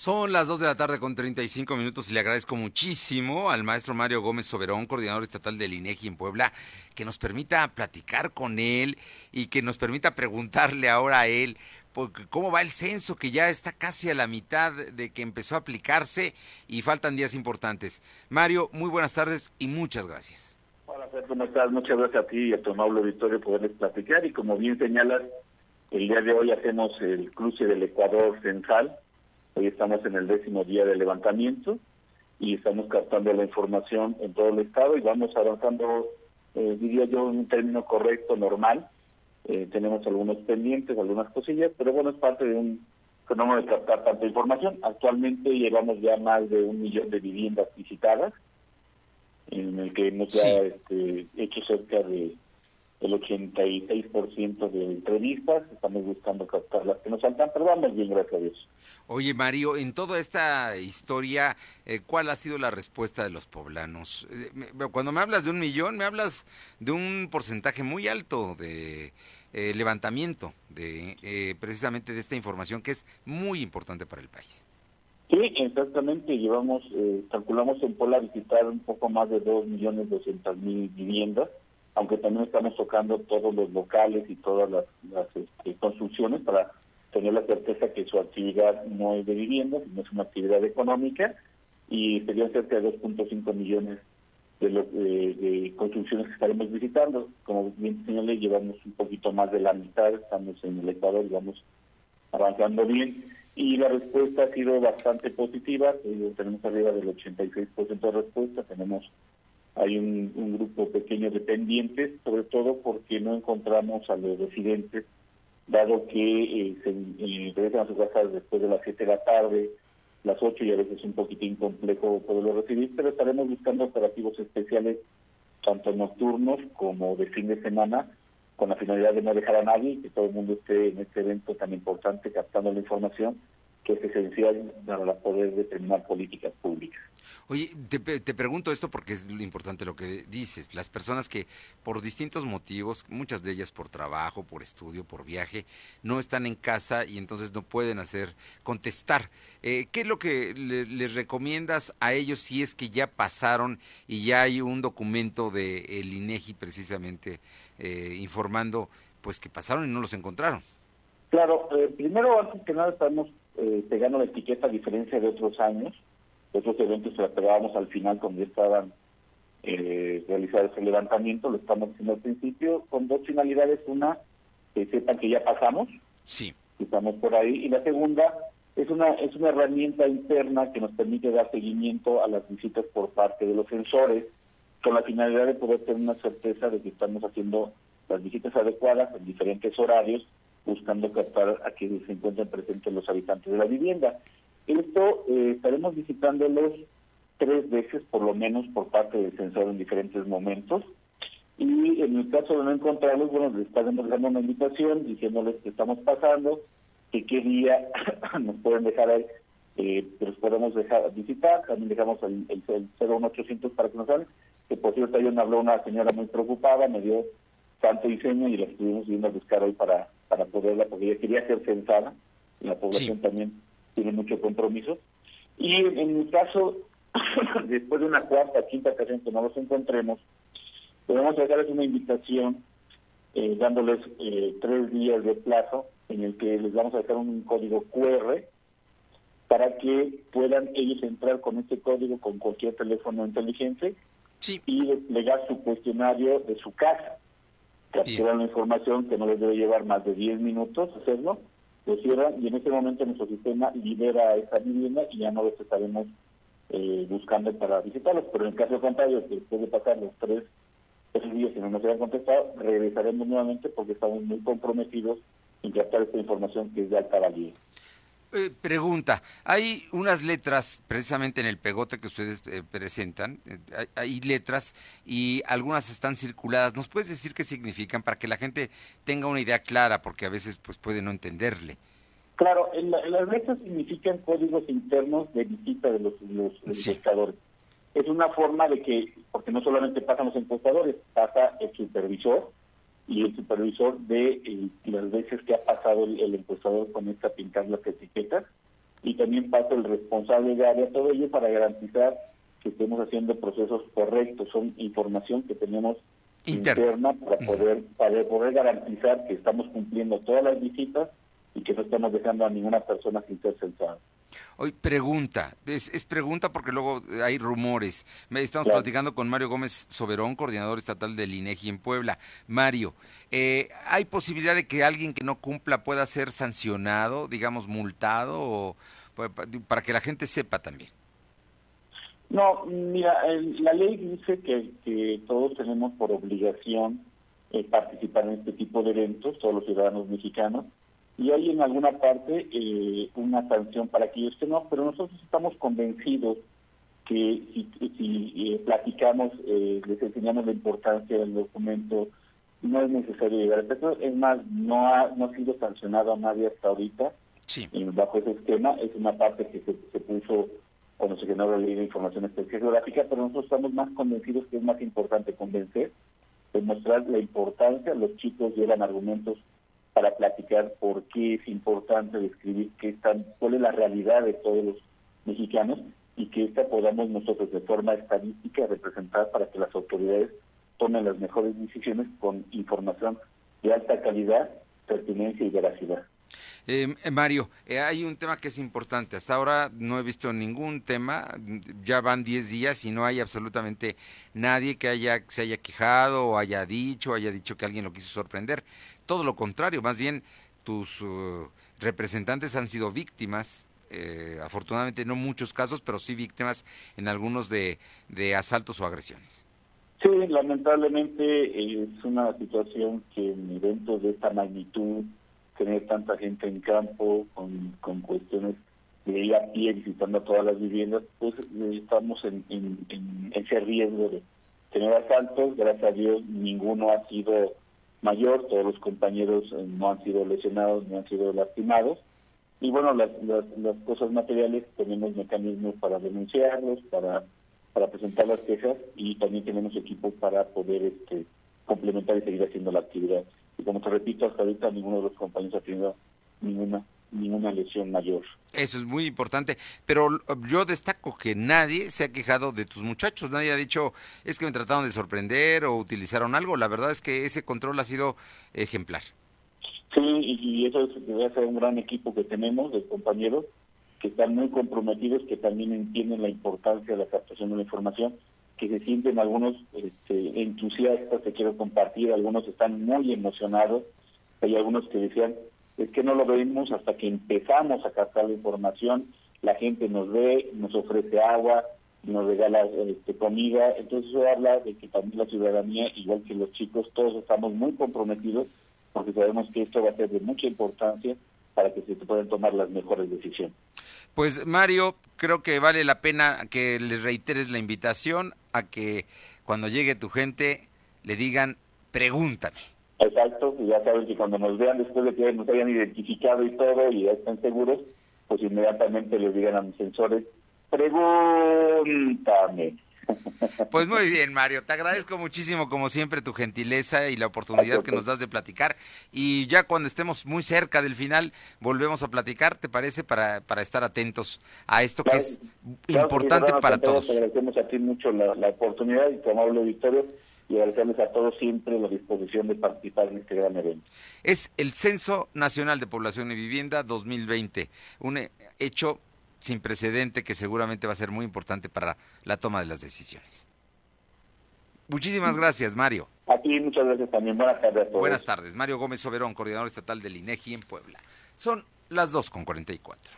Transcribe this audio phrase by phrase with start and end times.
[0.00, 3.94] Son las 2 de la tarde con 35 minutos y le agradezco muchísimo al maestro
[3.94, 6.52] Mario Gómez Soberón, coordinador estatal del INEGI en Puebla,
[6.94, 8.96] que nos permita platicar con él
[9.32, 11.56] y que nos permita preguntarle ahora a él
[12.30, 15.58] cómo va el censo, que ya está casi a la mitad de que empezó a
[15.58, 16.32] aplicarse
[16.68, 18.00] y faltan días importantes.
[18.28, 20.56] Mario, muy buenas tardes y muchas gracias.
[20.86, 21.72] Hola, ¿cómo estás?
[21.72, 25.22] Muchas gracias a ti y a tu amable auditorio poderles platicar y como bien señalas,
[25.90, 28.96] el día de hoy hacemos el cruce del Ecuador Central
[29.58, 31.80] Hoy estamos en el décimo día de levantamiento
[32.38, 36.06] y estamos captando la información en todo el estado y vamos avanzando,
[36.54, 38.88] eh, diría yo, en un término correcto, normal.
[39.48, 42.86] Eh, tenemos algunos pendientes, algunas cosillas, pero bueno, es parte de un
[43.26, 44.78] fenómeno de captar tanta información.
[44.82, 48.32] Actualmente llevamos ya más de un millón de viviendas visitadas,
[49.50, 52.32] en el que hemos ya este, hecho cerca de
[53.00, 58.34] el 86% de entrevistas, estamos buscando captar las que nos faltan, pero vamos bien, gracias
[58.34, 58.68] a Dios.
[59.06, 64.26] Oye, Mario, en toda esta historia, eh, ¿cuál ha sido la respuesta de los poblanos?
[64.32, 66.44] Eh, cuando me hablas de un millón, me hablas
[66.80, 69.12] de un porcentaje muy alto de
[69.52, 74.66] eh, levantamiento de precisamente de esta información que es muy importante para el país.
[75.30, 76.36] Sí, exactamente.
[76.36, 76.82] Llevamos,
[77.30, 80.06] calculamos en Puebla visitar un poco más de 2 millones
[80.56, 81.48] mil viviendas
[81.98, 84.84] aunque también estamos tocando todos los locales y todas las,
[85.34, 86.70] este, construcciones para
[87.12, 91.34] tener la certeza que su actividad no es de vivienda, sino es una actividad económica,
[91.90, 93.98] y serían cerca de 2.5 millones
[94.60, 97.30] de, de, construcciones que estaremos visitando.
[97.42, 101.64] Como bien señalé, llevamos un poquito más de la mitad, estamos en el Ecuador vamos
[102.30, 103.24] avanzando bien.
[103.56, 105.92] Y la respuesta ha sido bastante positiva,
[106.36, 109.10] tenemos arriba del 86% de respuesta, tenemos
[109.78, 115.04] hay un, grupo pequeño de pendientes, sobre todo porque no encontramos a los residentes,
[115.66, 119.22] dado que eh, se eh, regresan a sus casas después de las 7 de la
[119.22, 119.70] tarde,
[120.24, 124.38] las 8 y a veces es un poquitín complejo poderlo recibir, pero estaremos buscando operativos
[124.38, 124.98] especiales,
[125.64, 128.10] tanto nocturnos como de fin de semana,
[128.56, 131.20] con la finalidad de no dejar a nadie, que todo el mundo esté en este
[131.20, 133.38] evento tan importante captando la información
[133.88, 137.00] que es esencial para poder determinar políticas públicas.
[137.48, 140.74] Oye, te, te, pregunto esto porque es importante lo que dices.
[140.74, 141.46] Las personas que
[141.82, 145.64] por distintos motivos, muchas de ellas por trabajo, por estudio, por viaje,
[146.02, 149.30] no están en casa y entonces no pueden hacer, contestar.
[149.62, 154.26] Eh, ¿Qué es lo que les recomiendas a ellos si es que ya pasaron y
[154.26, 157.40] ya hay un documento del el INEGI precisamente
[157.78, 158.90] eh, informando
[159.22, 160.62] pues que pasaron y no los encontraron?
[161.30, 163.28] Claro, eh, primero, antes que nada, estamos
[163.58, 165.94] eh, pegando la etiqueta a diferencia de otros años.
[166.52, 168.92] Otros eventos se la pegábamos al final cuando ya estaban
[169.64, 173.80] eh, realizados el levantamiento, lo estamos haciendo al principio con dos finalidades.
[173.86, 174.18] Una,
[174.74, 175.88] que sepan que ya pasamos,
[176.22, 176.54] sí.
[176.78, 178.32] estamos por ahí, y la segunda
[178.76, 183.10] es una es una herramienta interna que nos permite dar seguimiento a las visitas por
[183.10, 184.24] parte de los sensores,
[184.82, 187.72] con la finalidad de poder tener una certeza de que estamos haciendo
[188.08, 190.24] las visitas adecuadas en diferentes horarios
[190.68, 194.18] buscando captar a que se encuentren presentes los habitantes de la vivienda.
[194.66, 196.72] Esto eh, estaremos visitándolos
[197.38, 200.84] tres veces por lo menos por parte del censor en diferentes momentos
[201.56, 205.70] y en el caso de no encontrarlos, bueno, les estaremos dando una invitación diciéndoles que
[205.70, 206.60] estamos pasando,
[207.10, 207.88] que qué día
[208.40, 209.26] nos pueden dejar ahí,
[209.76, 214.28] eh, los podemos dejar visitar, también dejamos el, el, el 01800 para que nos hablen,
[214.68, 217.24] que por cierto ayer me habló una señora muy preocupada, me dio
[217.80, 221.46] tanto diseño y la estuvimos viendo a buscar hoy para para poderla, porque ella quería
[221.46, 222.14] ser censada,
[222.60, 223.60] y la población también
[223.94, 224.98] tiene mucho compromiso.
[225.56, 226.76] Y en, mi caso,
[227.66, 230.20] después de una cuarta, quinta ocasión que no los encontremos,
[231.06, 232.62] podemos hacerles una invitación
[233.34, 237.42] eh, dándoles eh, tres días de plazo en el que les vamos a dejar un
[237.42, 238.42] código QR
[239.48, 243.94] para que puedan ellos entrar con este código con cualquier teléfono inteligente
[244.66, 247.18] y desplegar su cuestionario de su casa
[247.90, 251.38] capturan la información que no les debe llevar más de 10 minutos hacerlo,
[251.86, 255.58] lo cierran y en ese momento nuestro sistema libera esa vivienda y ya no los
[255.58, 256.06] estaremos
[256.70, 258.24] eh, buscando para visitarlos.
[258.30, 260.44] Pero en caso contrario, después de pasar los tres,
[261.12, 265.18] tres días y no nos hayan contestado, regresaremos nuevamente porque estamos muy comprometidos
[265.62, 267.52] en captar esta información que es de alta valía.
[268.30, 274.20] Eh, pregunta, hay unas letras precisamente en el pegote que ustedes eh, presentan, eh, hay,
[274.20, 274.74] letras
[275.06, 276.76] y algunas están circuladas.
[276.76, 278.68] ¿Nos puedes decir qué significan para que la gente
[279.04, 280.02] tenga una idea clara?
[280.02, 281.78] Porque a veces pues puede no entenderle.
[282.36, 282.70] Claro,
[283.08, 286.52] las letras significan códigos internos de visita de los, los,
[287.94, 292.52] Es una forma de que, porque no solamente pasan los encuestadores, pasa el supervisor,
[293.08, 297.66] y el supervisor de eh, las veces que ha pasado el, encuestador con esta pintar
[297.68, 298.44] las etiquetas.
[299.02, 302.16] Y también pasa el responsable de área, todo ello para garantizar
[302.60, 305.96] que estemos haciendo procesos correctos, son información que tenemos
[306.44, 311.08] interna, para poder para poder garantizar que estamos cumpliendo todas las visitas
[311.54, 313.98] y que no estamos dejando a ninguna persona sin ser censada.
[314.56, 318.06] Hoy pregunta, es, pregunta porque luego hay rumores.
[318.30, 322.18] Estamos platicando con Mario Gómez Soberón, coordinador estatal del INEGI en Puebla.
[322.46, 322.94] Mario,
[323.30, 328.76] eh, ¿hay posibilidad de que alguien que no cumpla pueda ser sancionado, digamos multado, o,
[329.66, 330.90] para que la gente sepa también?
[332.30, 333.14] No, mira,
[333.60, 337.00] la ley dice que, todos tenemos por obligación
[337.52, 340.66] eh, participar en este tipo de eventos, todos los ciudadanos mexicanos,
[341.18, 345.54] y hay en alguna parte eh, una sanción para aquellos que no, pero nosotros estamos
[345.56, 346.38] convencidos
[347.06, 352.06] que si, eh, platicamos, eh, les enseñamos la importancia del documento,
[352.62, 353.98] no es necesario llegar a eso.
[354.00, 357.12] Es más, no ha, no ha sido sancionado a nadie hasta ahorita
[357.46, 357.66] sí.
[357.92, 358.74] bajo ese esquema.
[358.80, 360.48] Es una parte que se, se puso
[360.98, 364.58] cuando se generó la ley de información especial geográfica, pero nosotros estamos más convencidos que
[364.58, 365.90] es más importante convencer,
[366.52, 367.94] demostrar la importancia.
[367.94, 369.38] Los chicos llevan argumentos
[369.98, 374.64] para platicar por qué es importante describir qué están, cuál es la realidad de todos
[374.64, 374.76] los
[375.24, 375.80] mexicanos
[376.14, 380.30] y que esta podamos nosotros de forma estadística representar para que las autoridades
[380.76, 383.18] tomen las mejores decisiones con información
[383.64, 384.48] de alta calidad,
[384.86, 386.04] pertinencia y veracidad.
[386.70, 389.16] Eh, eh, Mario, eh, hay un tema que es importante.
[389.16, 391.26] Hasta ahora no he visto ningún tema.
[391.82, 393.96] Ya van 10 días y no hay absolutamente
[394.34, 398.08] nadie que haya se haya quejado o haya dicho, haya dicho que alguien lo quiso
[398.08, 398.64] sorprender.
[399.06, 400.22] Todo lo contrario, más bien
[400.62, 401.48] tus uh,
[401.80, 403.66] representantes han sido víctimas.
[404.44, 406.66] afortunadamente no muchos casos, pero sí víctimas
[406.98, 407.78] en algunos de,
[408.10, 409.46] de asaltos o agresiones.
[410.02, 411.24] Sí, lamentablemente
[411.82, 415.06] es una situación que en eventos de esta magnitud
[415.98, 418.54] tanta gente en campo con, con cuestiones
[419.04, 424.08] de ir a pie visitando todas las viviendas, pues eh, estamos en, en, ese riesgo
[424.10, 424.22] de
[424.70, 425.56] tener asaltos.
[425.56, 427.54] Gracias a Dios ninguno ha sido
[428.02, 431.98] mayor, todos los compañeros eh, no han sido lesionados, no han sido lastimados.
[432.60, 437.24] Y bueno, las, las, las cosas materiales tenemos mecanismos para denunciarlos, para,
[437.72, 441.24] para presentar las quejas y también tenemos equipos para poder este,
[441.64, 443.24] complementar y seguir haciendo la actividad.
[443.58, 445.96] Y como te repito, hasta ahorita ninguno de los compañeros ha tenido
[446.40, 448.22] ninguna ninguna lesión mayor.
[448.52, 449.56] Eso es muy importante,
[449.86, 450.08] pero
[450.48, 453.92] yo destaco que nadie se ha quejado de tus muchachos, nadie ha dicho
[454.24, 457.78] es que me trataron de sorprender o utilizaron algo, la verdad es que ese control
[457.78, 458.16] ha sido
[458.54, 459.02] ejemplar.
[459.94, 460.92] Sí, y eso es,
[461.34, 463.44] ser un gran equipo que tenemos de compañeros
[464.00, 468.14] que están muy comprometidos, que también entienden la importancia de la captación de la información
[468.58, 473.84] que se sienten algunos este, entusiastas, te quiero compartir, algunos están muy emocionados,
[474.40, 475.34] hay algunos que decían,
[475.78, 479.06] es que no lo vemos hasta que empezamos a captar la información,
[479.42, 481.64] la gente nos ve, nos ofrece agua,
[482.02, 486.52] nos regala este, comida, entonces eso habla de que también la ciudadanía, igual que los
[486.52, 488.48] chicos, todos estamos muy comprometidos
[488.92, 491.16] porque sabemos que esto va a ser de mucha importancia
[491.58, 493.52] para que se puedan tomar las mejores decisiones.
[494.14, 499.06] Pues Mario, creo que vale la pena que les reiteres la invitación a que
[499.44, 500.68] cuando llegue tu gente
[501.02, 501.56] le digan,
[501.90, 502.60] pregúntame.
[503.00, 506.56] Exacto, y ya saben que cuando nos vean después de que nos hayan identificado y
[506.56, 507.80] todo y ya estén seguros,
[508.28, 510.22] pues inmediatamente les digan a mis sensores,
[510.70, 512.76] pregúntame.
[513.70, 514.62] Pues muy bien, Mario.
[514.62, 518.76] Te agradezco muchísimo, como siempre, tu gentileza y la oportunidad que nos das de platicar.
[519.12, 523.04] Y ya cuando estemos muy cerca del final, volvemos a platicar, ¿te parece?
[523.04, 525.40] Para, para estar atentos a esto que es
[525.88, 527.10] importante para todos.
[527.10, 530.06] agradecemos a ti mucho la, oportunidad y tu amable auditorio
[530.48, 533.84] y agradecemos a todos siempre la disposición de participar en este gran evento.
[534.22, 537.68] Es el Censo Nacional de Población y Vivienda 2020,
[538.00, 538.18] un
[538.58, 539.00] hecho
[539.40, 543.46] sin precedente que seguramente va a ser muy importante para la toma de las decisiones.
[544.88, 546.08] Muchísimas gracias, Mario.
[546.26, 547.36] A ti muchas gracias también.
[547.36, 548.54] Buenas tardes Buenas tardes.
[548.54, 550.98] Mario Gómez Soberón, coordinador estatal del INEGI en Puebla.
[551.34, 553.12] Son las 2 con 44.